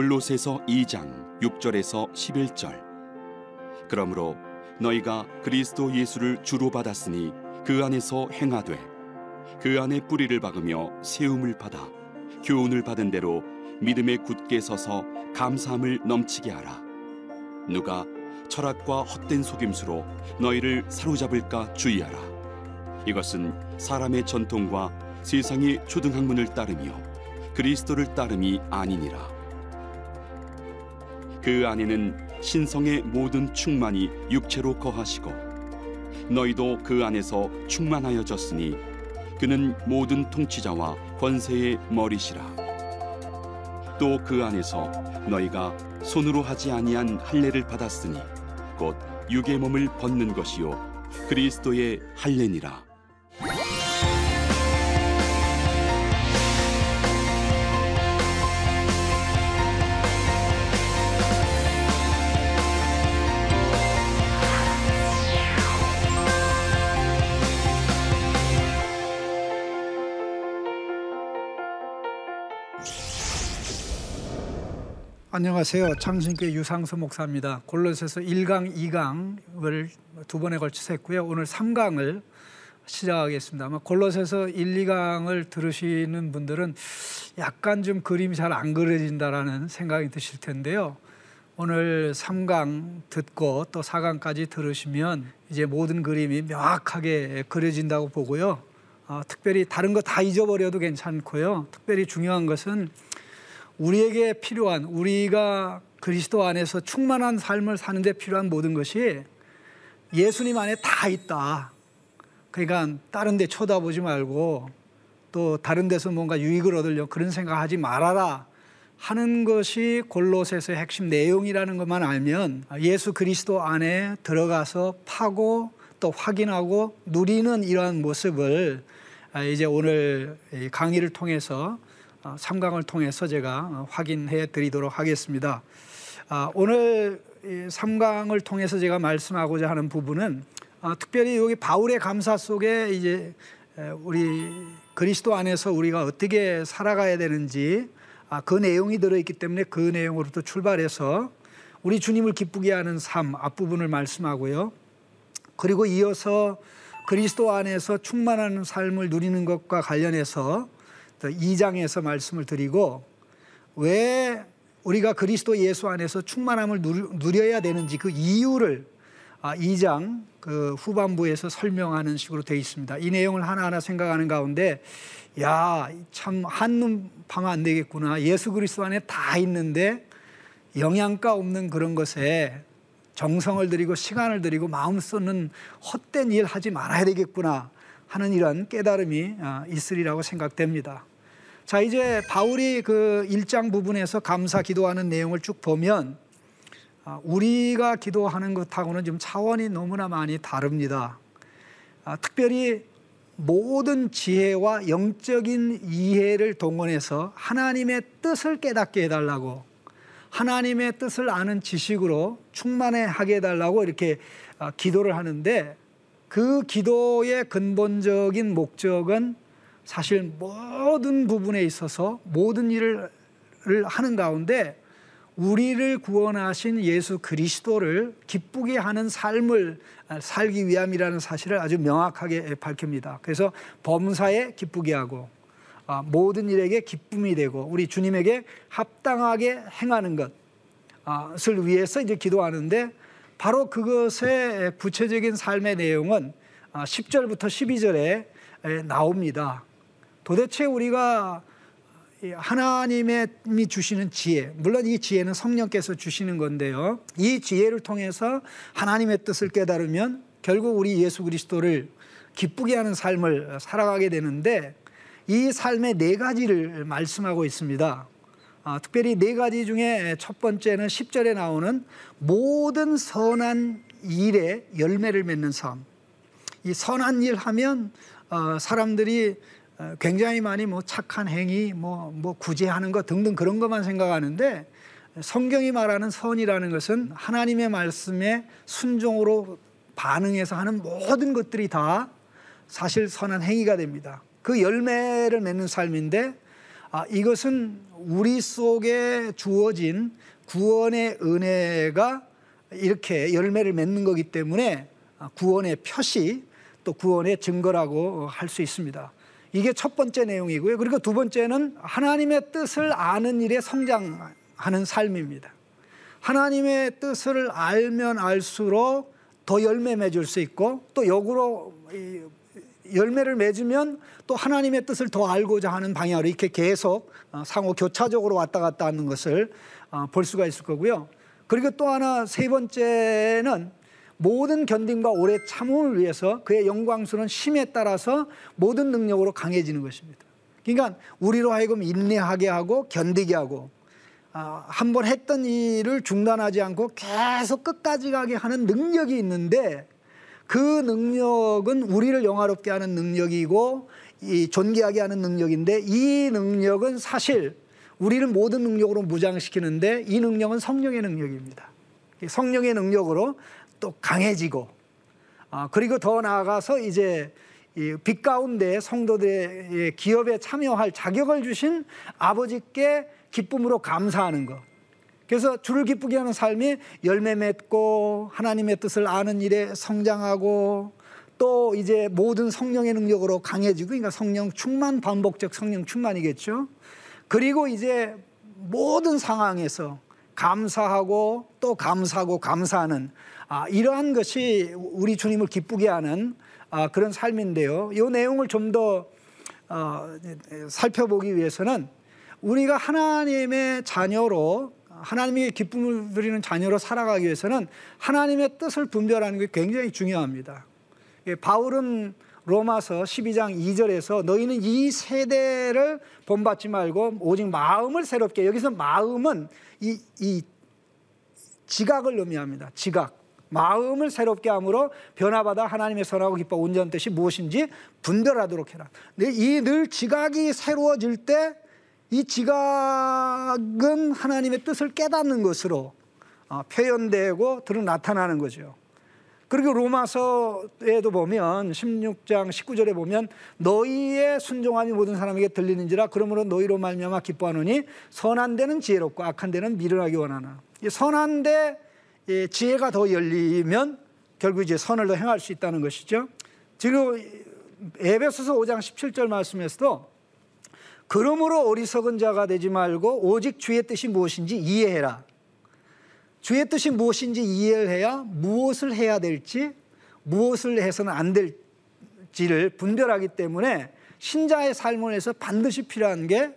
[0.00, 2.80] 골로새서 2장 6절에서 11절.
[3.86, 4.34] 그러므로
[4.80, 7.34] 너희가 그리스도 예수를 주로 받았으니
[7.66, 8.78] 그 안에서 행하되
[9.60, 11.86] 그 안에 뿌리를 박으며 세움을 받아
[12.42, 13.42] 교훈을 받은 대로
[13.82, 15.04] 믿음에 굳게 서서
[15.34, 16.82] 감사함을 넘치게 하라.
[17.68, 18.06] 누가
[18.48, 20.02] 철학과 헛된 속임수로
[20.40, 22.18] 너희를 사로잡을까 주의하라.
[23.06, 24.90] 이것은 사람의 전통과
[25.24, 26.98] 세상의 초등학문을 따르며
[27.52, 29.39] 그리스도를 따름이 아니니라
[31.42, 35.32] 그 안에는 신성의 모든 충만이 육체로 거하시고
[36.28, 38.76] 너희도 그 안에서 충만하여졌으니
[39.38, 42.70] 그는 모든 통치자와 권세의 머리시라.
[43.98, 44.90] 또 그 안에서
[45.28, 48.18] 너희가 손으로 하지 아니한 할례를 받았으니
[48.78, 48.96] 곧
[49.30, 50.70] 육의 몸을 벗는 것이요
[51.28, 52.89] 그리스도의 할례니라
[75.32, 75.94] 안녕하세요.
[76.00, 77.62] 참신교회 유상수 목사입니다.
[77.66, 79.88] 골로새서 1강, 2강을
[80.26, 81.24] 두 번에 걸쳐서 했고요.
[81.24, 82.22] 오늘 3강을
[82.86, 83.66] 시작하겠습니다.
[83.66, 86.74] 아마 골로새서 1, 2강을 들으시는 분들은
[87.38, 90.96] 약간 좀 그림이 잘 안 그려진다라는 생각이 드실 텐데요.
[91.56, 98.62] 오늘 3강 듣고 또 4강까지 들으시면 이제 모든 그림이 명확하게 그려진다고 보고요.
[99.06, 101.68] 어, 특별히 다른 거 다 잊어버려도 괜찮고요.
[101.70, 102.88] 특별히 중요한 것은
[103.80, 109.22] 우리에게 필요한 우리가 그리스도 안에서 충만한 삶을 사는데 필요한 모든 것이
[110.12, 111.72] 예수님 안에 다 있다.
[112.50, 114.68] 그러니까 다른 데 쳐다보지 말고
[115.32, 118.46] 또 다른 데서 뭔가 유익을 얻으려 그런 생각하지 말아라
[118.98, 125.70] 하는 것이 골로새서의 핵심 내용이라는 것만 알면 예수 그리스도 안에 들어가서 파고
[126.00, 128.82] 또 확인하고 누리는 이러한 모습을
[129.50, 130.36] 이제 오늘
[130.70, 131.78] 강의를 통해서
[132.22, 135.62] 3강을 어, 통해서 제가 어, 확인해 드리도록 하겠습니다.
[136.28, 140.44] 아, 오늘 3강을 통해서 제가 말씀하고자 하는 부분은
[140.82, 143.34] 어, 특별히 여기 바울의 감사 속에 이제
[144.02, 144.50] 우리
[144.94, 147.88] 그리스도 안에서 우리가 어떻게 살아가야 되는지
[148.28, 151.32] 아, 그 내용이 들어있기 때문에 그 내용으로부터 출발해서
[151.82, 154.72] 우리 주님을 기쁘게 하는 삶 앞부분을 말씀하고요.
[155.56, 156.58] 그리고 이어서
[157.06, 160.68] 그리스도 안에서 충만한 삶을 누리는 것과 관련해서
[161.28, 163.04] 2장에서 말씀을 드리고
[163.76, 164.44] 왜
[164.84, 168.86] 우리가 그리스도 예수 안에서 충만함을 누려야 되는지 그 이유를
[169.42, 172.98] 2장 아, 그 후반부에서 설명하는 식으로 되어 있습니다.
[172.98, 174.82] 이 내용을 하나하나 생각하는 가운데
[175.40, 178.20] 야, 참 한눈 파면 안 되겠구나.
[178.22, 180.06] 예수 그리스도 안에 다 있는데
[180.76, 182.62] 영양가 없는 그런 것에
[183.14, 185.50] 정성을 들이고 시간을 들이고 마음 쏟는
[185.92, 187.70] 헛된 일 하지 말아야 되겠구나
[188.06, 191.04] 하는 이런 깨달음이 아, 있으리라고 생각됩니다.
[191.70, 196.18] 자, 이제 바울이 그 1장 부분에서 감사 기도하는 내용을 쭉 보면
[197.04, 201.20] 아, 우리가 기도하는 것하고는 좀 차원이 너무나 많이 다릅니다.
[202.04, 202.82] 아, 특별히
[203.36, 209.62] 모든 지혜와 영적인 이해를 동원해서 하나님의 뜻을 깨닫게 해달라고
[210.30, 214.18] 하나님의 뜻을 아는 지식으로 충만해 하게 해달라고 이렇게
[214.58, 215.76] 아, 기도를 하는데
[216.26, 219.36] 그 기도의 근본적인 목적은
[219.90, 223.10] 사실 모든 부분에 있어서 모든 일을
[223.86, 224.80] 하는 가운데
[225.34, 229.80] 우리를 구원하신 예수 그리스도를 기쁘게 하는 삶을
[230.20, 233.18] 살기 위함이라는 사실을 아주 명확하게 밝힙니다.
[233.20, 233.50] 그래서
[233.82, 235.28] 범사에 기쁘게 하고
[235.88, 242.92] 아, 모든 일에게 기쁨이 되고 우리 주님에게 합당하게 행하는 것을 위해서 이제 기도하는데
[243.38, 246.32] 바로 그것의 구체적인 삶의 내용은
[246.74, 249.64] 10절부터 아, 12절에 나옵니다.
[250.30, 251.42] 도대체 우리가
[252.36, 257.00] 하나님이 주시는 지혜, 물론 이 지혜는 성령께서 주시는 건데요.
[257.18, 258.40] 이 지혜를 통해서
[258.74, 261.88] 하나님의 뜻을 깨달으면 결국 우리 예수 그리스도를
[262.36, 264.76] 기쁘게 하는 삶을 살아가게 되는데
[265.26, 268.06] 이 삶의 네 가지를 말씀하고 있습니다.
[268.62, 271.84] 아, 특별히 네 가지 중에 첫 번째는 10절에 나오는
[272.18, 275.84] 모든 선한 일에 열매를 맺는 삶.
[276.62, 277.90] 이 선한 일 하면
[278.28, 279.34] 어, 사람들이 어,
[279.98, 284.66] 굉장히 많이 뭐 착한 행위, 뭐, 뭐 구제하는 것 등등 그런 것만 생각하는데
[285.20, 289.58] 성경이 말하는 선이라는 것은 하나님의 말씀에 순종으로
[289.96, 292.10] 반응해서 하는 모든 것들이 다
[292.68, 294.22] 사실 선한 행위가 됩니다.
[294.42, 296.34] 그 열매를 맺는 삶인데
[296.90, 300.12] 아, 이것은 우리 속에 주어진
[300.46, 302.22] 구원의 은혜가
[302.72, 304.88] 이렇게 열매를 맺는 거기 때문에
[305.18, 306.44] 아, 구원의 표시
[306.82, 309.12] 또 구원의 증거라고 할 수 있습니다.
[309.52, 310.78] 이게 첫 번째 내용이고요.
[310.78, 315.52] 그리고 두 번째는 하나님의 뜻을 아는 일에 성장하는 삶입니다.
[316.20, 319.14] 하나님의 뜻을 알면 알수록
[319.46, 321.74] 더 열매 맺을 수 있고 또 역으로
[322.94, 328.60] 열매를 맺으면 또 하나님의 뜻을 더 알고자 하는 방향으로 이렇게 계속 어, 상호 교차적으로 왔다
[328.60, 329.50] 갔다 하는 것을
[329.90, 331.08] 어, 볼 수가 있을 거고요.
[331.46, 333.72] 그리고 또 하나 세 번째는
[334.22, 340.20] 모든 견딤과 오래 참음을 위해서 그의 영광스러운 힘에 따라서 모든 능력으로 강해지는 것입니다.
[340.62, 343.70] 그러니까 우리로 하여금 인내하게 하고 견디게 하고
[344.34, 349.88] 아, 한 번 했던 일을 중단하지 않고 계속 끝까지 가게 하는 능력이 있는데
[350.46, 353.88] 그 능력은 우리를 영화롭게 하는 능력이고
[354.22, 357.56] 이 존귀하게 하는 능력인데 이 능력은 사실
[357.98, 361.70] 우리를 모든 능력으로 무장시키는데 이 능력은 성령의 능력입니다.
[362.28, 363.36] 성령의 능력으로
[363.80, 364.68] 또 강해지고
[365.50, 367.32] 아, 그리고 더 나아가서 이제
[368.04, 371.84] 빛 가운데 성도들의 기업에 참여할 자격을 주신
[372.18, 374.60] 아버지께 기쁨으로 감사하는 것.
[375.28, 380.92] 그래서 주를 기쁘게 하는 삶이 열매 맺고 하나님의 뜻을 아는 일에 성장하고
[381.38, 386.68] 또 이제 모든 성령의 능력으로 강해지고 그러니까 성령 충만 반복적 성령 충만이겠죠.
[387.28, 388.14] 그리고 이제
[388.56, 390.00] 모든 상황에서
[390.34, 393.10] 감사하고 또 감사하고 감사하는
[393.52, 396.36] 아, 이러한 것이 우리 주님을 기쁘게 하는
[396.70, 397.90] 아, 그런 삶인데요.
[397.92, 399.08] 이 내용을 좀더
[399.68, 400.18] 어,
[400.68, 401.88] 살펴보기 위해서는
[402.42, 407.66] 우리가 하나님의 자녀로 하나님의 기쁨을 드리는 자녀로 살아가기 위해서는
[407.98, 410.64] 하나님의 뜻을 분별하는 게 굉장히 중요합니다.
[411.26, 412.14] 예, 바울은
[412.44, 419.48] 로마서 12장 2절에서 너희는 이 세대를 본받지 말고 오직 마음을 새롭게 여기서 마음은
[419.80, 420.42] 이, 이
[421.66, 422.70] 지각을 의미합니다.
[422.76, 423.19] 지각.
[423.50, 427.68] 마음을 새롭게 함으로 변화받아 하나님의 선하고 기뻐 온전한 뜻이 무엇인지
[428.02, 428.88] 분별하도록 해라.
[429.20, 431.54] 이 늘 지각이 새로워질 때
[432.12, 435.92] 이 지각은 하나님의 뜻을 깨닫는 것으로
[436.48, 438.74] 어, 표현되고 드러 나타나는 거죠.
[439.46, 447.82] 그리고 로마서에도 보면 16장 19절에 보면 너희의 순종함이 모든 사람에게 들리는지라 그러므로 너희로 말미암아 기뻐하노니
[448.10, 451.78] 선한 데는 지혜롭고 악한 데는 미련하기 원하나 선한 데
[452.50, 453.98] 지혜가 더 열리면
[454.38, 456.28] 결국 이제 선을 더 행할 수 있다는 것이죠.
[456.78, 457.22] 지금
[457.98, 460.10] 에베소서 5장 17절 말씀에서도
[461.06, 465.24] 그러므로 어리석은 자가 되지 말고 오직 주의 뜻이 무엇인지 이해해라.
[466.40, 469.72] 주의 뜻이 무엇인지 이해를 해야 무엇을 해야 될지
[470.22, 476.54] 무엇을 해서는 안 될지를 분별하기 때문에 신자의 삶을 해서 반드시 필요한 게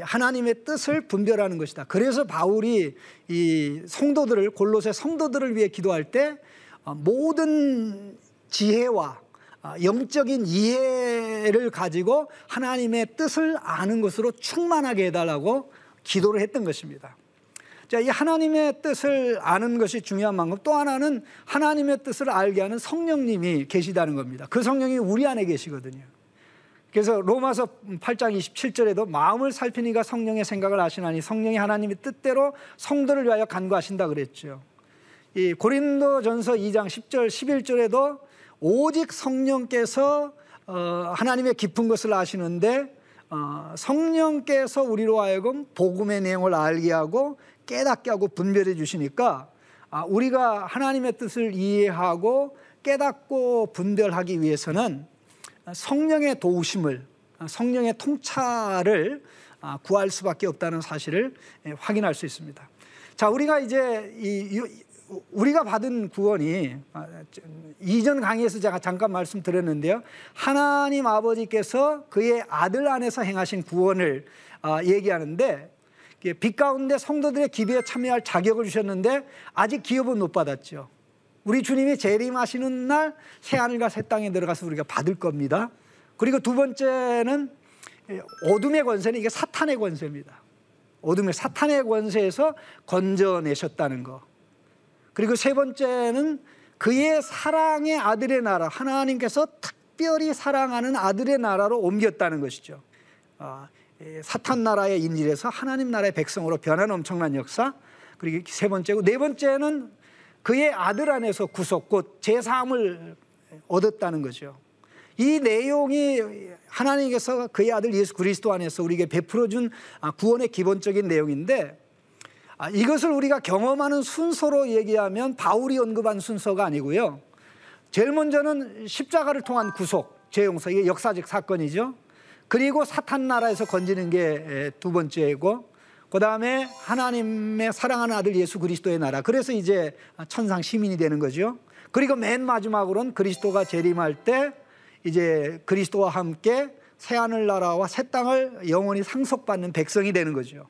[0.00, 1.84] 하나님의 뜻을 분별하는 것이다.
[1.84, 2.94] 그래서 바울이
[3.28, 6.36] 이 성도들을 골로새 성도들을 위해 기도할 때
[6.84, 8.16] 어, 모든
[8.48, 9.20] 지혜와
[9.62, 15.72] 어, 영적인 이해를 가지고 하나님의 뜻을 아는 것으로 충만하게 해달라고
[16.02, 17.16] 기도를 했던 것입니다.
[17.88, 23.66] 자, 이 하나님의 뜻을 아는 것이 중요한 만큼 또 하나는 하나님의 뜻을 알게 하는 성령님이
[23.66, 24.46] 계시다는 겁니다.
[24.50, 26.13] 그 성령이 우리 안에 계시거든요.
[26.94, 27.66] 그래서 로마서
[27.98, 34.62] 8장 27절에도 마음을 살피니가 성령의 생각을 아시나니 성령이 하나님의 뜻대로 성도를 위하여 간구하신다 그랬죠.
[35.34, 38.20] 이 고린도전서 2장 10절 11절에도
[38.60, 40.34] 오직 성령께서
[40.68, 42.96] 어, 하나님의 깊은 것을 아시는데
[43.28, 49.48] 어, 성령께서 우리로 하여금 복음의 내용을 알게 하고 깨닫게 하고 분별해 주시니까
[49.90, 55.12] 아, 우리가 하나님의 뜻을 이해하고 깨닫고 분별하기 위해서는
[55.72, 57.06] 성령의 도우심을
[57.46, 59.22] 성령의 통찰을
[59.60, 61.34] 아, 구할 수밖에 없다는 사실을
[61.66, 62.68] 예, 확인할 수 있습니다.
[63.16, 64.60] 자, 우리가 이제 이,
[65.30, 67.06] 우리가 받은 구원이 아,
[67.80, 70.02] 이전 강의에서 제가 잠깐 말씀드렸는데요.
[70.34, 74.26] 하나님 아버지께서 그의 아들 안에서 행하신 구원을
[74.84, 75.70] 얘기하는데
[76.40, 80.88] 빛 가운데 성도들의 기도에 참여할 자격을 주셨는데 아직 기업은 못 받았죠.
[81.44, 85.70] 우리 주님이 재림하시는 날 새하늘과 새 땅에 들어가서 우리가 받을 겁니다.
[86.16, 87.50] 그리고 두 번째는
[88.50, 90.42] 어둠의 권세는 이게 사탄의 권세입니다.
[91.02, 92.54] 어둠의 사탄의 권세에서
[92.86, 94.22] 건져내셨다는 거.
[95.12, 96.40] 그리고 세 번째는
[96.78, 102.82] 그의 사랑의 아들의 나라, 하나님께서 특별히 사랑하는 아들의 나라로 옮겼다는 것이죠.
[103.38, 103.68] 아,
[104.22, 107.74] 사탄 나라의 인질에서 하나님 나라의 백성으로 변한 엄청난 역사.
[108.18, 109.90] 그리고 세 번째고 네 번째는
[110.44, 113.16] 그의 아들 안에서 구속 곧 제사함을
[113.66, 114.56] 얻었다는 거죠.
[115.16, 116.20] 이 내용이
[116.68, 119.70] 하나님께서 그의 아들 예수 그리스도 안에서 우리에게 베풀어 준
[120.00, 121.78] 아, 구원의 기본적인 내용인데
[122.58, 127.20] 아, 이것을 우리가 경험하는 순서로 얘기하면 바울이 언급한 순서가 아니고요.
[127.90, 131.94] 제일 먼저는 십자가를 통한 구속, 재용서 이게 역사적 사건이죠.
[132.48, 135.72] 그리고 사탄 나라에서 건지는 게 두 번째고
[136.14, 139.20] 그 다음에 하나님의 사랑하는 아들 예수 그리스도의 나라.
[139.20, 139.96] 그래서 이제
[140.28, 141.58] 천상 시민이 되는 거죠.
[141.90, 144.52] 그리고 맨 마지막으로는 그리스도가 재림할 때
[145.02, 146.68] 이제 그리스도와 함께
[146.98, 150.68] 새하늘 나라와 새 땅을 영원히 상속받는 백성이 되는 거죠.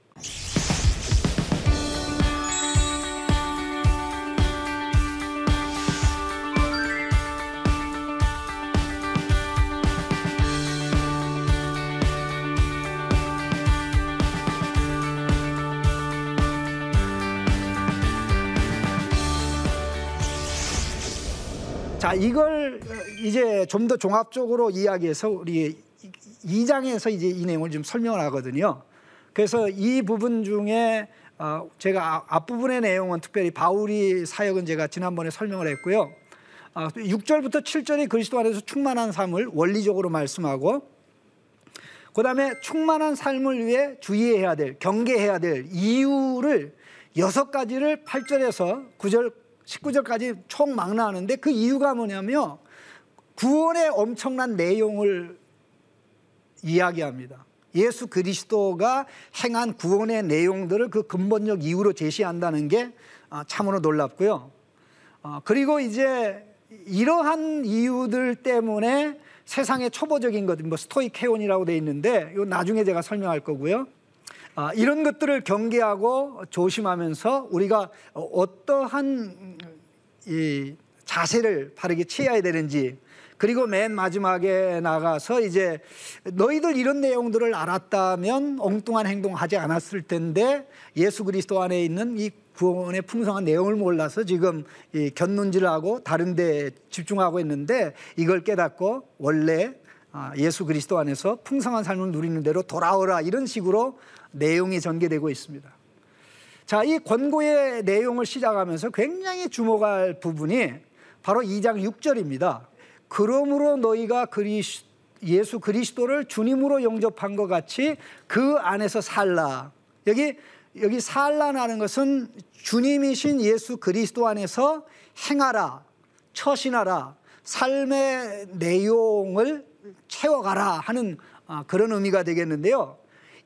[22.14, 22.80] 자, 이걸
[23.24, 25.76] 이제 좀 더 종합적으로 이야기해서 우리
[26.44, 28.82] 2장에서 이제 이 내용을 좀 설명을 하거든요.
[29.32, 35.66] 그래서 이 부분 중에 어, 제가 아, 앞부분의 내용은 특별히 바울이 사역은 제가 지난번에 설명을
[35.66, 36.12] 했고요.
[36.74, 40.88] 6절부터 어, 7절이 그리스도 안에서 충만한 삶을 원리적으로 말씀하고
[42.14, 46.76] 그 다음에 충만한 삶을 위해 주의해야 될, 경계해야 될 이유를
[47.16, 52.58] 여섯 가지를 8절에서 9절 19절까지 총 망라하는데 그 이유가 뭐냐면
[53.36, 55.38] 구원의 엄청난 내용을
[56.62, 57.44] 이야기합니다.
[57.74, 59.06] 예수 그리스도가
[59.42, 62.92] 행한 구원의 내용들을 그 근본적 이유로 제시한다는 게
[63.30, 64.50] 아, 참으로 놀랍고요.
[65.22, 66.44] 아, 그리고 이제
[66.86, 73.86] 이러한 이유들 때문에 세상의 초보적인 것, 뭐 스토이케온이라고 돼 있는데 이 나중에 제가 설명할 거고요.
[74.56, 79.58] 아, 이런 것들을 경계하고 조심하면서 우리가 어떠한
[80.26, 82.98] 이 자세를 바르게 취해야 되는지
[83.36, 85.80] 그리고 맨 마지막에 나가서 이제
[86.22, 93.44] 너희들 이런 내용들을 알았다면 엉뚱한 행동하지 않았을 텐데 예수 그리스도 안에 있는 이 구원의 풍성한
[93.44, 99.83] 내용을 몰라서 지금 이 견눈질하고 다른 데 집중하고 있는데 이걸 깨닫고 원래 아,
[100.36, 103.98] 예수 그리스도 안에서 풍성한 삶을 누리는 대로 돌아오라 이런 식으로
[104.30, 105.68] 내용이 전개되고 있습니다.
[106.66, 110.72] 자, 이 권고의 내용을 시작하면서 굉장히 주목할 부분이
[111.22, 112.66] 바로 2장 6절입니다.
[113.08, 114.84] 그러므로 너희가 그리스,
[115.22, 119.72] 예수 그리스도를 주님으로 영접한 것 같이 그 안에서 살라.
[120.06, 120.36] 여기
[120.80, 124.84] 여기 살라라는 것은 주님이신 예수 그리스도 안에서
[125.30, 125.84] 행하라,
[126.32, 129.64] 처신하라, 삶의 내용을
[130.08, 132.96] 채워가라 하는 아, 그런 의미가 되겠는데요.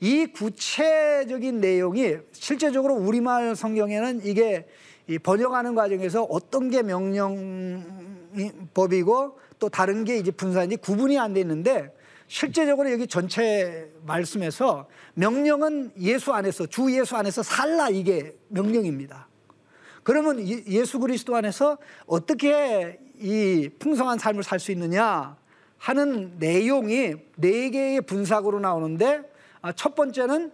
[0.00, 4.66] 이 구체적인 내용이 실제적으로 우리말 성경에는 이게
[5.22, 11.92] 번역하는 과정에서 어떤 게 명령법이고 또 다른 게 이제 분사인지 구분이 안 돼 있는데
[12.28, 19.26] 실제적으로 여기 전체 말씀에서 명령은 예수 안에서 주 예수 안에서 살라 이게 명령입니다.
[20.04, 25.36] 그러면 예수 그리스도 안에서 어떻게 이 풍성한 삶을 살 수 있느냐
[25.78, 29.22] 하는 내용이 네 개의 분사구로 나오는데
[29.62, 30.52] 아, 첫 번째는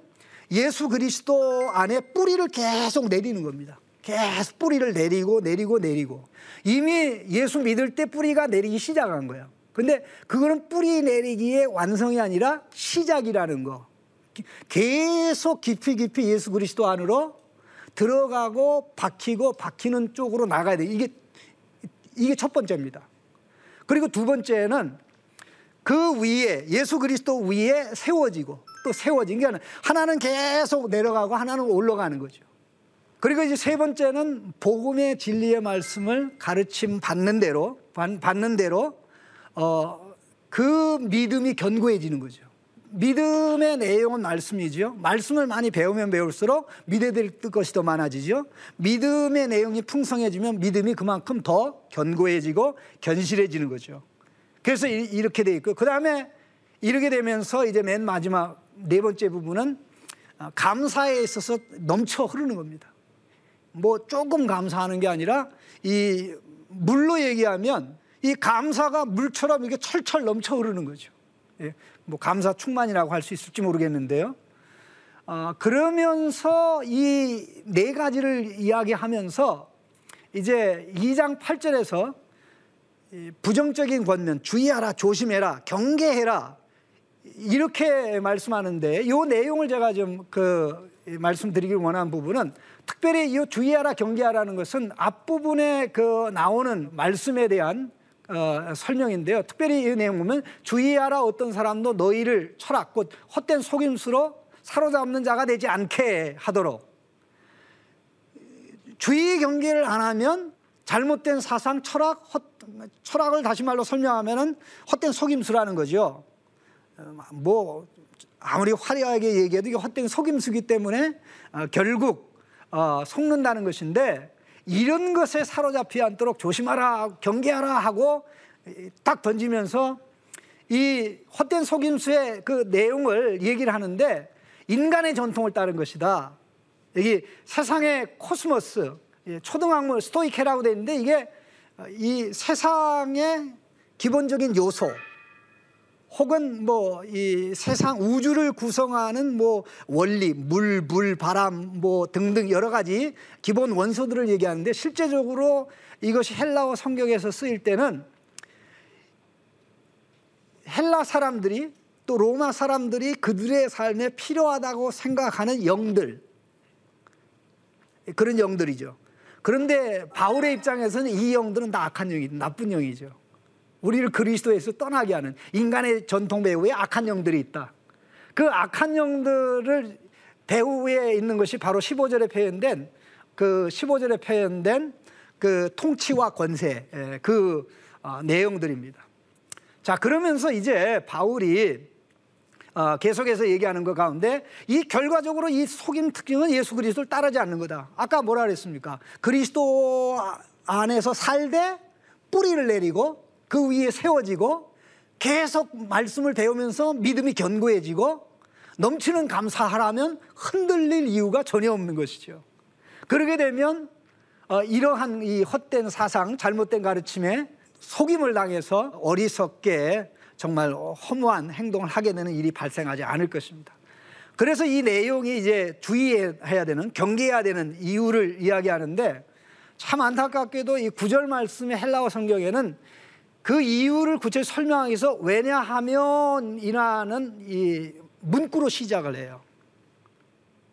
[0.50, 3.80] 예수 그리스도 안에 뿌리를 계속 내리는 겁니다.
[4.02, 6.24] 계속 뿌리를 내리고 내리고 내리고
[6.62, 9.48] 이미 예수 믿을 때 뿌리가 내리기 시작한 거예요.
[9.72, 13.86] 근데 그거는 뿌리 내리기의 완성이 아니라 시작이라는 거.
[14.68, 17.40] 계속 깊이 깊이 예수 그리스도 안으로
[17.94, 20.84] 들어가고 박히고 박히는 쪽으로 나가야 돼.
[20.84, 21.08] 이게
[22.16, 23.08] 이게 첫 번째입니다.
[23.86, 24.98] 그리고 두 번째는
[25.84, 29.46] 그 위에 예수 그리스도 위에 세워지고 또 세워진 게
[29.82, 32.42] 하나는 계속 내려가고 하나는 올라가는 거죠.
[33.20, 38.98] 그리고 이제 세 번째는 복음의 진리의 말씀을 가르침 받는 대로 받는 대로
[39.54, 40.14] 어,
[40.50, 42.42] 그 믿음이 견고해지는 거죠.
[42.90, 44.94] 믿음의 내용은 말씀이죠.
[44.98, 48.46] 말씀을 많이 배우면 배울수록 믿어야 될 것이 더 많아지죠.
[48.76, 54.02] 믿음의 내용이 풍성해지면 믿음이 그만큼 더 견고해지고 견실해지는 거죠.
[54.64, 56.30] 그래서 이렇게 돼 있고 그 다음에
[56.80, 59.78] 이렇게 되면서 이제 맨 마지막 네 번째 부분은
[60.38, 62.92] 아, 감사에 있어서 넘쳐 흐르는 겁니다.
[63.72, 65.48] 뭐 조금 감사하는 게 아니라
[65.82, 66.34] 이
[66.68, 71.12] 물로 얘기하면 이 감사가 물처럼 이게 철철 넘쳐 흐르는 거죠.
[71.60, 74.34] 예, 뭐 감사 충만이라고 할 수 있을지 모르겠는데요.
[75.26, 79.70] 아, 그러면서 이 네 가지를 이야기하면서
[80.34, 82.14] 이제 2장 8절에서
[83.42, 86.56] 부정적인 권면 주의하라 조심해라 경계해라
[87.36, 92.54] 이렇게 말씀하는데 이 내용을 제가 좀 그 말씀드리길 원하는 부분은
[92.86, 97.90] 특별히 이 주의하라 경계하라는 것은 앞부분에 그 나오는 말씀에 대한
[98.28, 99.42] 어, 설명인데요.
[99.42, 105.68] 특별히 이 내용 보면 주의하라 어떤 사람도 너희를 철학 곧 헛된 속임수로 사로잡는 자가 되지
[105.68, 106.90] 않게 하도록
[108.96, 110.54] 주의 경계를 안 하면
[110.86, 112.53] 잘못된 사상 철학 헛,
[113.02, 114.56] 철학을 다시 말로 설명하면은
[114.90, 116.24] 헛된 속임수라는 거죠.
[116.96, 117.86] 어, 뭐
[118.40, 121.18] 아무리 화려하게 얘기해도 이게 헛된 속임수기 때문에
[121.52, 122.38] 어, 결국
[122.70, 124.34] 어, 속는다는 것인데
[124.66, 128.24] 이런 것에 사로잡히 않도록 조심하라, 경계하라 하고
[129.02, 129.98] 딱 던지면서
[130.70, 134.32] 이 헛된 속임수의 그 내용을 얘기를 하는데
[134.68, 136.32] 인간의 전통을 따른 것이다.
[136.96, 138.94] 여기 세상의 코스모스,
[139.42, 141.28] 초등학문 스토이케이아라고 되어 있는데 이게
[141.90, 143.52] 이 세상의
[143.98, 144.90] 기본적인 요소,
[146.16, 153.14] 혹은 뭐 이 세상 우주를 구성하는 뭐 원리, 물, 불, 바람 뭐 등등 여러 가지
[153.42, 158.04] 기본 원소들을 얘기하는데 실제적으로 이것이 헬라어 성경에서 쓰일 때는
[160.68, 161.72] 헬라 사람들이
[162.06, 166.22] 또 로마 사람들이 그들의 삶에 필요하다고 생각하는 영들
[168.14, 168.96] 그런 영들이죠.
[169.44, 173.12] 그런데 바울의 입장에서는 이 영들은 다 악한 영이 나쁜 영이죠.
[173.82, 177.74] 우리를 그리스도에서 떠나게 하는 인간의 전통 배후에 악한 영들이 있다.
[178.32, 179.98] 그 악한 영들을
[180.46, 182.88] 배후에 있는 것이 바로 15절에 표현된
[183.34, 184.94] 그 15절에 표현된
[185.38, 186.88] 그 통치와 권세
[187.20, 187.68] 그
[188.02, 189.06] 어, 내용들입니다.
[189.82, 191.86] 자 그러면서 이제 바울이
[192.74, 197.88] 어, 계속해서 얘기하는 것 가운데 이 결과적으로 이 속임 특징은 예수 그리스도를 따르지 않는 거다.
[197.96, 198.98] 아까 뭐라 그랬습니까?
[199.20, 200.18] 그리스도
[200.66, 201.78] 안에서 살되
[202.30, 204.74] 뿌리를 내리고 그 위에 세워지고
[205.20, 208.26] 계속 말씀을 배우면서 믿음이 견고해지고
[208.78, 212.42] 넘치는 감사하라면 흔들릴 이유가 전혀 없는 것이죠.
[213.06, 213.88] 그러게 되면
[214.48, 222.32] 어, 이러한 이 헛된 사상, 잘못된 가르침에 속임을 당해서 어리석게 정말 허무한 행동을 하게 되는
[222.32, 223.74] 일이 발생하지 않을 것입니다.
[224.36, 229.24] 그래서 이 내용이 이제 주의해야 되는, 경계해야 되는 이유를 이야기하는데
[229.76, 232.76] 참 안타깝게도 이 구절 말씀의 헬라어 성경에는
[233.42, 239.40] 그 이유를 구체적으로 설명하기 위해서 왜냐하면이라는 이 문구로 시작을 해요.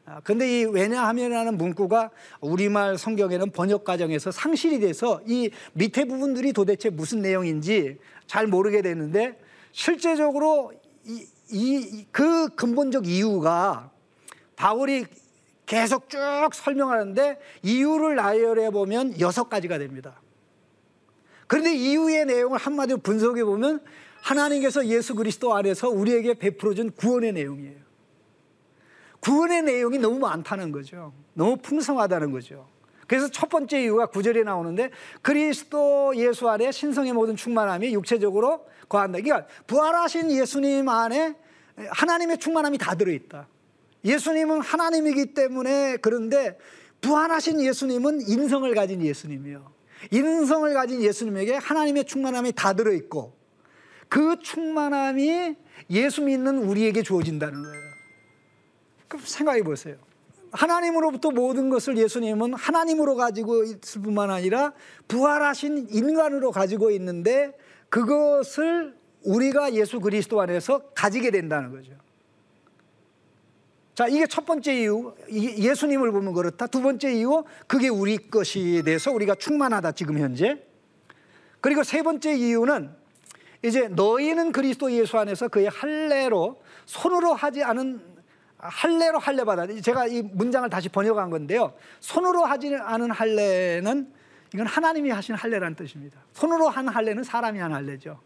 [0.05, 6.89] 아, 근데 이 왜냐하면이라는 문구가 우리말 성경에는 번역 과정에서 상실이 돼서 이 밑에 부분들이 도대체
[6.89, 9.37] 무슨 내용인지 잘 모르게 되는데
[9.71, 10.73] 실제적으로
[11.05, 13.91] 이, 이, 그 근본적 이유가
[14.55, 15.05] 바울이
[15.65, 16.19] 계속 쭉
[16.53, 20.21] 설명하는데 이유를 나열해 보면 여섯 가지가 됩니다.
[21.47, 23.81] 그런데 이후의 내용을 한마디로 분석해 보면
[24.21, 27.81] 하나님께서 예수 그리스도 안에서 우리에게 베풀어 준 구원의 내용이에요.
[29.19, 31.13] 구원의 내용이 너무 많다는 거죠.
[31.33, 32.67] 너무 풍성하다는 거죠.
[33.07, 34.89] 그래서 첫 번째 이유가 구절에 나오는데
[35.21, 39.19] 그리스도 예수 안에 신성의 모든 충만함이 육체적으로 거한다.
[39.21, 41.35] 그러니까 부활하신 예수님 안에
[41.89, 43.47] 하나님의 충만함이 다 들어있다.
[44.03, 46.57] 예수님은 하나님이기 때문에 그런데
[46.99, 49.71] 부활하신 예수님은 인성을 가진 예수님이요.
[50.11, 53.33] 인성을 가진 예수님에게 하나님의 충만함이 다 들어있고
[54.09, 55.55] 그 충만함이
[55.89, 57.91] 예수 믿는 우리에게 주어진다는 거예요.
[59.07, 59.95] 그럼 생각해 보세요.
[60.51, 64.73] 하나님으로부터 모든 것을 예수님은 하나님으로 가지고 있을 뿐만 아니라
[65.07, 67.53] 부활하신 인간으로 가지고 있는데
[67.91, 71.91] 그것을 우리가 예수 그리스도 안에서 가지게 된다는 거죠.
[73.93, 75.13] 자, 이게 첫 번째 이유.
[75.29, 76.67] 예수님을 보면 그렇다.
[76.67, 80.63] 두 번째 이유, 그게 우리 것이 돼서 우리가 충만하다, 지금 현재.
[81.59, 82.95] 그리고 세 번째 이유는
[83.63, 88.01] 이제 너희는 그리스도 예수 안에서 그의 할례로 손으로 하지 않은
[88.57, 89.67] 할례로 할례 받아.
[89.67, 91.73] 제가 이 문장을 다시 번역한 건데요.
[91.99, 94.13] 손으로 하지 않은 할례는
[94.53, 96.19] 이건 하나님이 하신 할례라는 뜻입니다.
[96.33, 98.19] 손으로 한 할례는 사람이 한 할례죠.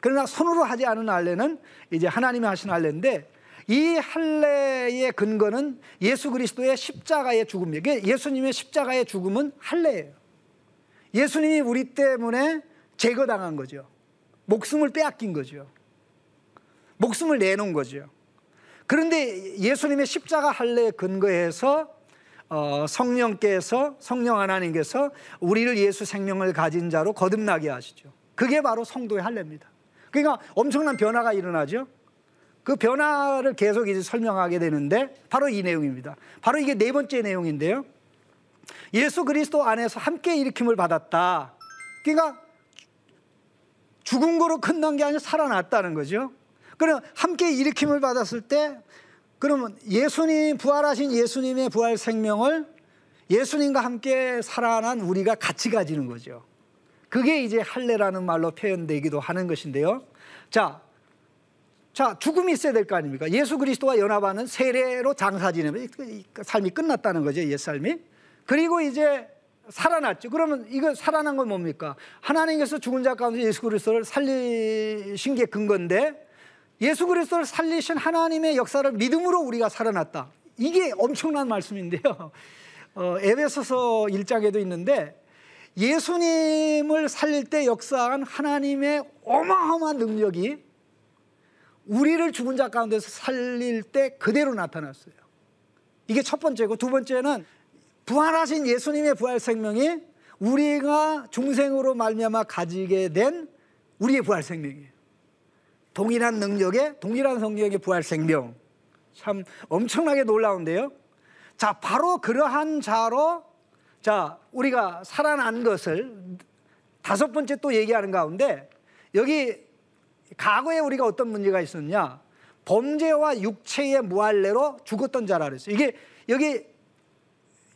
[0.00, 1.58] 그러나 손으로 하지 않은 할례는
[1.90, 3.30] 이제 하나님이 하신 할례인데
[3.68, 7.82] 이 할례의 근거는 예수 그리스도의 십자가의 죽음이에요.
[8.04, 10.12] 예수님의 십자가의 죽음은 할례예요.
[11.14, 12.62] 예수님이 우리 때문에
[12.96, 13.88] 제거당한 거죠.
[14.46, 15.70] 목숨을 빼앗긴 거죠.
[16.96, 18.08] 목숨을 내놓은 거죠.
[18.86, 21.94] 그런데 예수님의 십자가 할례에 근거해서
[22.54, 25.10] 어, 성령께서 성령 하나님께서
[25.40, 28.12] 우리를 예수 생명을 가진 자로 거듭나게 하시죠.
[28.34, 29.66] 그게 바로 성도의 할례입니다.
[30.10, 31.88] 그러니까 엄청난 변화가 일어나죠.
[32.62, 36.14] 그 변화를 계속 이제 설명하게 되는데 바로 이 내용입니다.
[36.42, 37.86] 바로 이게 네 번째 내용인데요.
[38.92, 41.54] 예수 그리스도 안에서 함께 일으킴을 받았다.
[42.04, 42.38] 그러니까
[44.04, 46.30] 죽은 거로 끝난 게 아니라 살아났다는 거죠.
[46.76, 48.76] 그럼 함께 일으킴을 받았을 때
[49.42, 52.64] 그러면 예수님 부활하신 예수님의 부활 생명을
[53.28, 56.44] 예수님과 함께 살아난 우리가 같이 가지는 거죠.
[57.08, 60.04] 그게 이제 할례라는 말로 표현되기도 하는 것인데요.
[60.48, 60.80] 자,
[61.92, 63.28] 자 죽음이 있어야 될 거 아닙니까?
[63.32, 65.88] 예수 그리스도와 연합하는 세례로 장사 지내면
[66.40, 67.42] 삶이 끝났다는 거죠.
[67.42, 67.96] 옛 삶이.
[68.46, 69.26] 그리고 이제
[69.68, 70.30] 살아났죠.
[70.30, 71.96] 그러면 이거 살아난 건 뭡니까?
[72.20, 76.28] 하나님께서 죽은 자 가운데 예수 그리스도를 살리신 게 근건데
[76.82, 80.30] 예수 그리스도를 살리신 하나님의 역사를 믿음으로 우리가 살아났다.
[80.58, 82.02] 이게 엄청난 말씀인데요.
[82.94, 85.18] 어, 에베소서 1장에도 있는데
[85.76, 90.62] 예수님을 살릴 때 역사한 하나님의 어마어마한 능력이
[91.86, 95.14] 우리를 죽은 자 가운데서 살릴 때 그대로 나타났어요.
[96.08, 97.46] 이게 첫 번째고 두 번째는
[98.06, 100.00] 부활하신 예수님의 부활 생명이
[100.40, 103.48] 우리가 중생으로 말미암아 가지게 된
[104.00, 104.91] 우리의 부활 생명이에요.
[105.94, 108.54] 동일한 능력의 동일한 성경의 부활 생명.
[109.14, 110.90] 참 엄청나게 놀라운데요.
[111.56, 113.44] 자, 바로 그러한 자로
[114.00, 116.38] 자, 우리가 살아난 것을
[117.02, 118.68] 다섯 번째 또 얘기하는 가운데
[119.14, 119.54] 여기
[120.36, 122.20] 과거에 우리가 어떤 문제가 있었냐?
[122.64, 125.74] 범죄와 육체의 무할례로 죽었던 자라 그랬어요.
[125.74, 125.96] 이게
[126.28, 126.64] 여기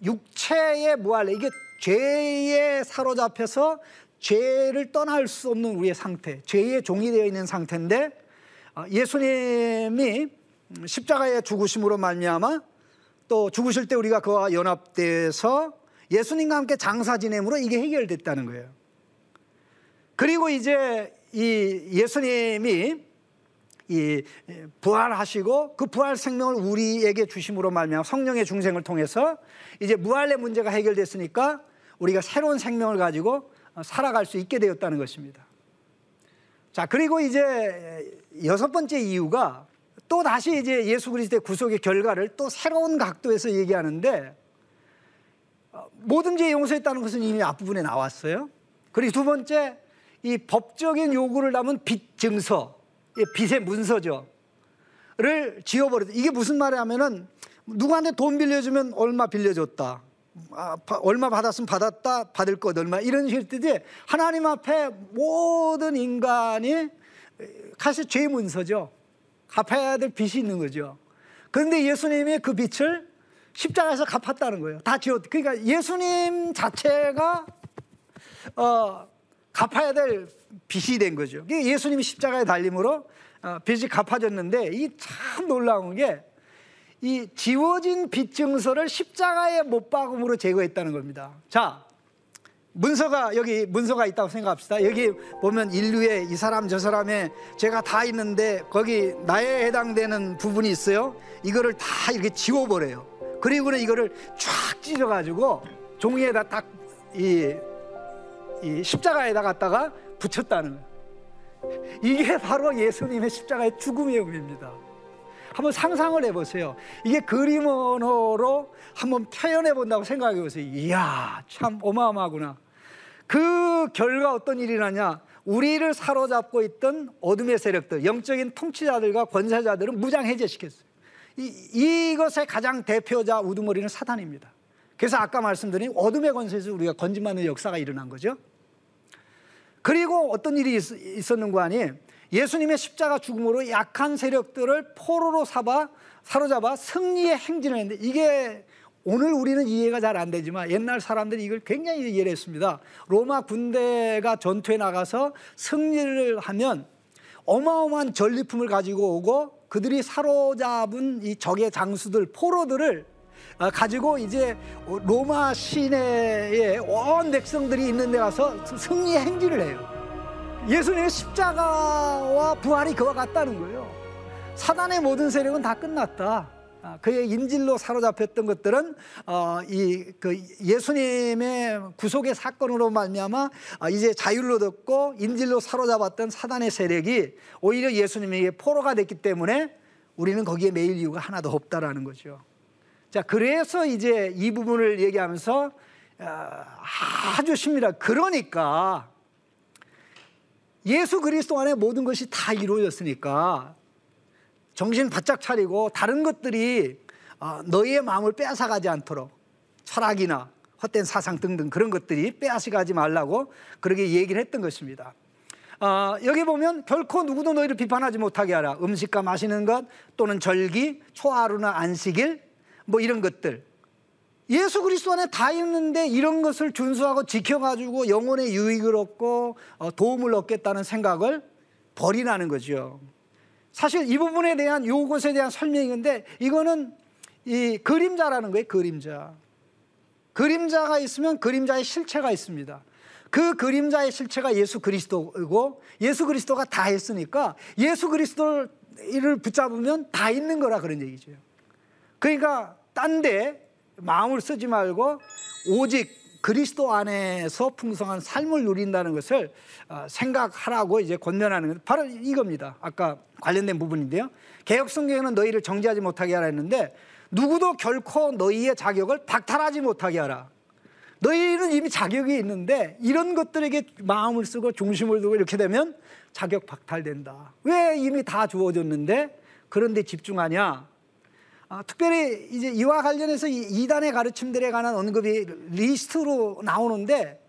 [0.02, 1.48] 육체의 무할례 이게
[1.80, 3.78] 죄에 사로잡혀서
[4.18, 8.10] 죄를 떠날 수 없는 우리의 상태, 죄의 종이 되어 있는 상태인데
[8.74, 10.28] 어, 예수님이
[10.84, 12.60] 십자가의 죽으심으로 말미암아
[13.28, 15.72] 또 죽으실 때 우리가 그와 연합돼서
[16.10, 18.68] 예수님과 함께 장사 지냄으로 이게 해결됐다는 거예요.
[20.14, 23.04] 그리고 이제 이 예수님이
[23.88, 24.22] 이
[24.80, 29.36] 부활하시고 그 부활 생명을 우리에게 주심으로 말미암아 성령의 중생을 통해서
[29.80, 31.60] 이제 무할의 문제가 해결됐으니까
[31.98, 33.50] 우리가 새로운 생명을 가지고
[33.82, 35.46] 살아갈 수 있게 되었다는 것입니다.
[36.72, 39.66] 자, 그리고 이제 여섯 번째 이유가
[40.08, 44.36] 또 다시 이제 예수 그리스도의 구속의 결과를 또 새로운 각도에서 얘기하는데
[46.02, 48.48] 모든 죄 용서했다는 것은 이미 앞부분에 나왔어요.
[48.92, 49.78] 그리고 두 번째
[50.22, 52.78] 이 법적인 요구를 담은 빚 증서,
[53.34, 54.26] 빚의 문서죠.
[55.18, 56.12] 를 지워버렸다.
[56.14, 57.26] 이게 무슨 말이냐면은
[57.66, 60.02] 누구한테 돈 빌려주면 얼마 빌려줬다.
[60.50, 62.24] 아, 얼마 받았으면 받았다.
[62.32, 63.00] 받을 것 얼마.
[63.00, 66.88] 이런 식의 뜻이 하나님 앞에 모든 인간이
[67.78, 68.92] 사실 죄 문서죠.
[69.48, 70.98] 갚아야 될 빚이 있는 거죠.
[71.50, 73.08] 그런데 예수님이 그 빚을
[73.54, 74.80] 십자가에서 갚았다는 거예요.
[74.80, 75.22] 다 지웠.
[75.30, 77.46] 그러니까 예수님 자체가
[78.56, 79.08] 어,
[79.52, 80.28] 갚아야 될
[80.68, 81.46] 빚이 된 거죠.
[81.48, 83.08] 예수님이 십자가에 달림으로
[83.42, 86.22] 어, 빚이 갚아졌는데 이 참 놀라운 게
[87.06, 91.30] 이 지워진 빚 증서를 십자가에 못 박음으로 제거했다는 겁니다.
[91.48, 91.84] 자,
[92.72, 94.82] 문서가 여기 문서가 있다고 생각합시다.
[94.82, 101.14] 여기 보면 인류의 이 사람 저 사람의 제가 다 있는데 거기 나에 해당되는 부분이 있어요.
[101.44, 103.38] 이거를 다 이렇게 지워버려요.
[103.40, 105.62] 그리고는 이거를 쫙 찢어가지고
[105.98, 107.54] 종이에다 딱이
[108.64, 110.80] 이 십자가에다 갖다가 붙였다는.
[112.02, 114.85] 이게 바로 예수님의 십자가의 죽음의 의미입니다.
[115.56, 116.76] 한번 상상을 해보세요.
[117.02, 120.62] 이게 그림 언어로 한번 표현해 본다고 생각해 보세요.
[120.66, 122.58] 이야, 참 어마어마하구나.
[123.26, 125.22] 그 결과 어떤 일이 나냐?
[125.46, 130.84] 우리를 사로잡고 있던 어둠의 세력들, 영적인 통치자들과 권세자들은 무장해제시켰어요.
[131.38, 134.52] 이, 이것의 가장 대표자 우두머리는 사단입니다.
[134.98, 138.36] 그래서 아까 말씀드린 어둠의 권세에서 우리가 건진받는 역사가 일어난 거죠.
[139.80, 141.92] 그리고 어떤 일이 있, 었는거 아니?
[142.32, 145.88] 예수님의 십자가 죽음으로 약한 세력들을 포로로 사바,
[146.24, 148.64] 사로잡아 승리의 행진을 했는데 이게
[149.04, 152.80] 오늘 우리는 이해가 잘 안 되지만 옛날 사람들이 이걸 굉장히 이해를 했습니다.
[153.06, 156.86] 로마 군대가 전투에 나가서 승리를 하면
[157.44, 163.04] 어마어마한 전리품을 가지고 오고 그들이 사로잡은 이 적의 장수들 포로들을
[163.58, 169.95] 어, 가지고 이제 로마 시내에 온 백성들이 있는 데 가서 승리 행진을 해요.
[170.68, 173.88] 예수님의 십자가와 부활이 그와 같다는 거예요.
[174.56, 176.50] 사단의 모든 세력은 다 끝났다.
[176.82, 178.94] 아, 그의 인질로 사로잡혔던 것들은
[179.26, 187.92] 어, 이그 예수님의 구속의 사건으로 말미암아 아, 이제 자율로 듣고 인질로 사로잡았던 사단의 세력이 오히려
[187.92, 189.76] 예수님에게 포로가 됐기 때문에
[190.16, 192.40] 우리는 거기에 매일 이유가 하나도 없다라는 거죠.
[193.10, 195.70] 자, 그래서 이제 이 부분을 얘기하면서
[196.18, 196.64] 아,
[197.38, 197.92] 아주 심밀하.
[197.92, 199.08] 그러니까
[200.86, 203.74] 예수 그리스도 안에 모든 것이 다 이루어졌으니까
[204.74, 206.98] 정신 바짝 차리고 다른 것들이
[207.40, 209.30] 어, 너희의 마음을 빼앗아가지 않도록
[209.84, 210.50] 철학이나
[210.82, 215.14] 헛된 사상 등등 그런 것들이 빼앗아가지 말라고 그렇게 얘기를 했던 것입니다.
[215.80, 218.74] 어, 여기 보면 결코 누구도 너희를 비판하지 못하게 하라.
[218.74, 222.42] 음식과 마시는 것 또는 절기, 초하루나 안식일
[222.84, 223.64] 뭐 이런 것들.
[224.48, 230.84] 예수 그리스도 안에 다 있는데 이런 것을 준수하고 지켜가지고 영혼의 유익을 얻고 어, 도움을 얻겠다는
[230.84, 231.42] 생각을
[231.94, 233.00] 버리라는 거죠.
[233.72, 236.94] 사실 이 부분에 대한 요것에 대한 설명인데 이거는
[237.44, 238.66] 이 그림자라는 거예요.
[238.66, 239.34] 그림자.
[240.32, 242.84] 그림자가 있으면 그림자의 실체가 있습니다.
[243.30, 248.68] 그 그림자의 실체가 예수 그리스도이고 예수 그리스도가 다 했으니까 예수 그리스도를
[249.42, 251.32] 붙잡으면 다 있는 거라 그런 얘기죠.
[252.18, 253.65] 그러니까 딴데
[253.96, 255.20] 마음을 쓰지 말고
[255.68, 259.50] 오직 그리스도 안에서 풍성한 삶을 누린다는 것을
[259.88, 262.76] 어, 생각하라고 이제 권면하는 것 바로 이겁니다.
[262.80, 264.30] 아까 관련된 부분인데요.
[264.64, 266.94] 개혁 성경에는 너희를 정지하지 못하게 하라 했는데
[267.30, 270.48] 누구도 결코 너희의 자격을 박탈하지 못하게 하라.
[271.18, 275.96] 너희는 이미 자격이 있는데 이런 것들에게 마음을 쓰고 중심을 두고 이렇게 되면
[276.32, 277.54] 자격 박탈된다.
[277.64, 280.86] 왜 이미 다 주어졌는데 그런데 집중하냐?
[281.68, 287.42] 아, 특별히 이제 이와 관련해서 이단의 가르침들에 관한 언급이 리스트로 나오는데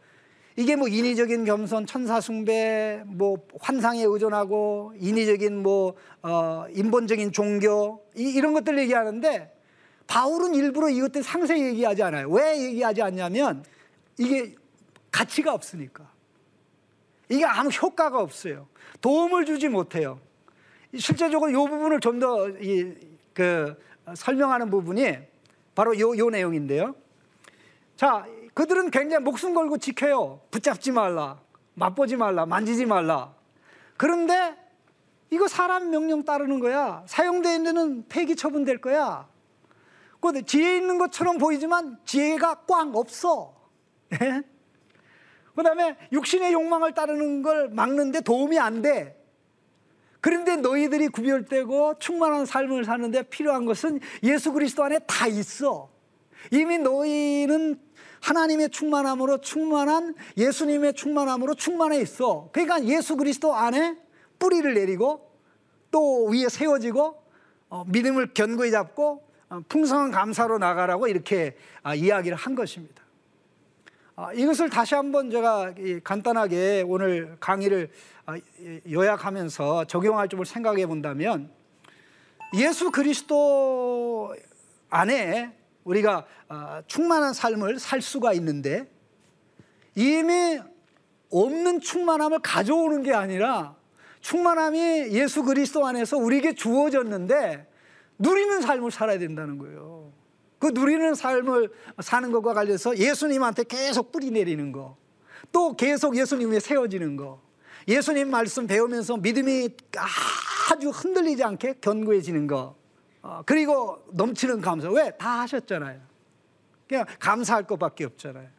[0.55, 8.23] 이게 뭐 인위적인 겸손, 천사 숭배, 뭐 환상에 의존하고 인위적인 뭐 어, 인본적인 종교 이,
[8.23, 9.53] 이런 것들 얘기하는데
[10.07, 12.27] 바울은 일부러 이것들 상세히 얘기하지 않아요.
[12.29, 13.63] 왜 얘기하지 않냐면
[14.17, 14.55] 이게
[15.11, 16.09] 가치가 없으니까.
[17.29, 18.67] 이게 아무 효과가 없어요.
[19.01, 20.19] 도움을 주지 못해요.
[20.97, 22.47] 실제적으로 이 부분을 좀 더
[23.37, 23.77] 그
[24.15, 25.17] 설명하는 부분이
[25.75, 26.95] 바로 요, 요 내용인데요.
[27.95, 30.41] 자, 그들은 굉장히 목숨 걸고 지켜요.
[30.51, 31.39] 붙잡지 말라.
[31.73, 32.45] 맛보지 말라.
[32.45, 33.33] 만지지 말라.
[33.97, 34.55] 그런데
[35.29, 37.03] 이거 사람 명령 따르는 거야.
[37.07, 39.27] 사용되어 있는 폐기 처분될 거야.
[40.19, 43.53] 그 지혜 있는 것처럼 보이지만 지혜가 꽝 없어.
[44.21, 44.41] 예?
[45.55, 49.16] 그 다음에 육신의 욕망을 따르는 걸 막는데 도움이 안 돼.
[50.21, 55.89] 그런데 너희들이 구별되고 충만한 삶을 사는데 필요한 것은 예수 그리스도 안에 다 있어.
[56.51, 57.79] 이미 너희는
[58.21, 62.49] 하나님의 충만함으로 충만한 예수님의 충만함으로 충만해 있어.
[62.51, 63.97] 그러니까 예수 그리스도 안에
[64.39, 65.31] 뿌리를 내리고
[65.91, 67.23] 또 위에 세워지고
[67.69, 73.03] 어, 믿음을 견고히 잡고 어, 풍성한 감사로 나가라고 이렇게 아, 이야기를 한 것입니다.
[74.19, 77.91] 아, 이것을 다시 한번 제가 간단하게 오늘 강의를
[78.25, 78.35] 아,
[78.89, 81.51] 요약하면서 적용할 점을 생각해 본다면
[82.55, 84.35] 예수 그리스도
[84.89, 86.25] 안에 우리가
[86.87, 88.89] 충만한 삶을 살 수가 있는데
[89.93, 90.59] 이미
[91.29, 93.75] 없는 충만함을 가져오는 게 아니라
[94.21, 97.67] 충만함이 예수 그리스도 안에서 우리에게 주어졌는데
[98.17, 100.11] 누리는 삶을 살아야 된다는 거예요.
[100.59, 104.97] 그 누리는 삶을 사는 것과 관련해서 예수님한테 계속 뿌리 내리는 거.
[105.51, 107.41] 또 계속 예수님 위에 세워지는 거.
[107.87, 109.69] 예수님 말씀 배우면서 믿음이
[110.71, 112.75] 아주 흔들리지 않게 견고해지는 거.
[113.21, 114.89] 어, 그리고 넘치는 감사.
[114.89, 115.11] 왜?
[115.17, 116.01] 다 하셨잖아요.
[116.87, 118.56] 그냥 감사할 것밖에 없잖아요.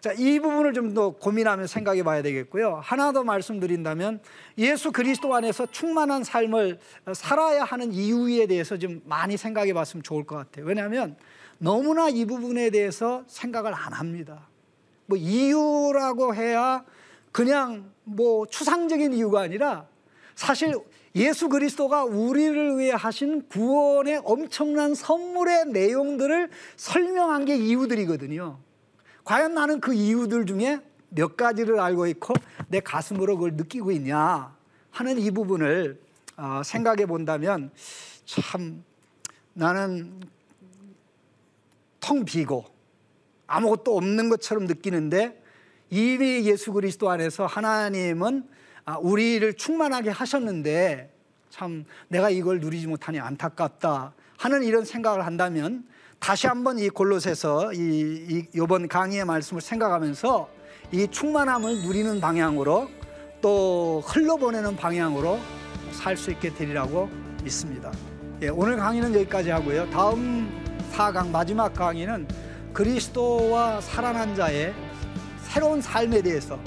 [0.00, 2.80] 자, 이 부분을 좀 더 고민하며 생각해 봐야 되겠고요.
[2.82, 4.20] 하나 더 말씀드린다면
[4.58, 6.78] 예수 그리스도 안에서 충만한 삶을
[7.14, 10.64] 살아야 하는 이유에 대해서 좀 많이 생각해 봤으면 좋을 것 같아요.
[10.64, 11.16] 왜냐하면
[11.58, 14.48] 너무나 이 부분에 대해서 생각을 안 합니다.
[15.06, 16.84] 뭐 이유라고 해야
[17.30, 19.86] 그냥 뭐 추상적인 이유가 아니라
[20.34, 20.74] 사실
[21.14, 28.58] 예수 그리스도가 우리를 위해 하신 구원의 엄청난 선물의 내용들을 설명한 게 이유들이거든요.
[29.30, 32.34] 과연 나는 그 이유들 중에 몇 가지를 알고 있고
[32.66, 34.52] 내 가슴으로 그걸 느끼고 있냐
[34.90, 36.00] 하는 이 부분을
[36.36, 37.70] 어, 생각해 본다면
[38.24, 38.82] 참
[39.52, 40.20] 나는
[42.00, 42.64] 텅 비고
[43.46, 45.40] 아무것도 없는 것처럼 느끼는데
[45.90, 48.48] 이미 예수 그리스도 안에서 하나님은
[48.84, 51.14] 아, 우리를 충만하게 하셨는데
[51.50, 55.86] 참 내가 이걸 누리지 못하니 안타깝다 하는 이런 생각을 한다면
[56.20, 57.78] 다시 한번 이 골로새서 이,
[58.28, 60.48] 이 이번 강의의 말씀을 생각하면서
[60.92, 62.88] 이 충만함을 누리는 방향으로
[63.40, 65.40] 또 흘러보내는 방향으로
[65.92, 67.08] 살 수 있게 되리라고
[67.42, 67.90] 믿습니다.
[68.42, 69.88] 예, 오늘 강의는 여기까지 하고요.
[69.90, 70.48] 다음
[70.92, 72.28] 4강 마지막 강의는
[72.72, 74.72] 그리스도와 살아난 자의
[75.42, 76.58] 새로운 삶에 대해서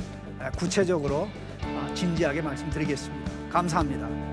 [0.57, 1.29] 구체적으로
[1.61, 3.31] 아, 진지하게 말씀드리겠습니다.
[3.49, 4.32] 감사합니다.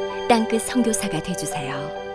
[0.31, 2.10] 땅끝 선교사가 되주세요.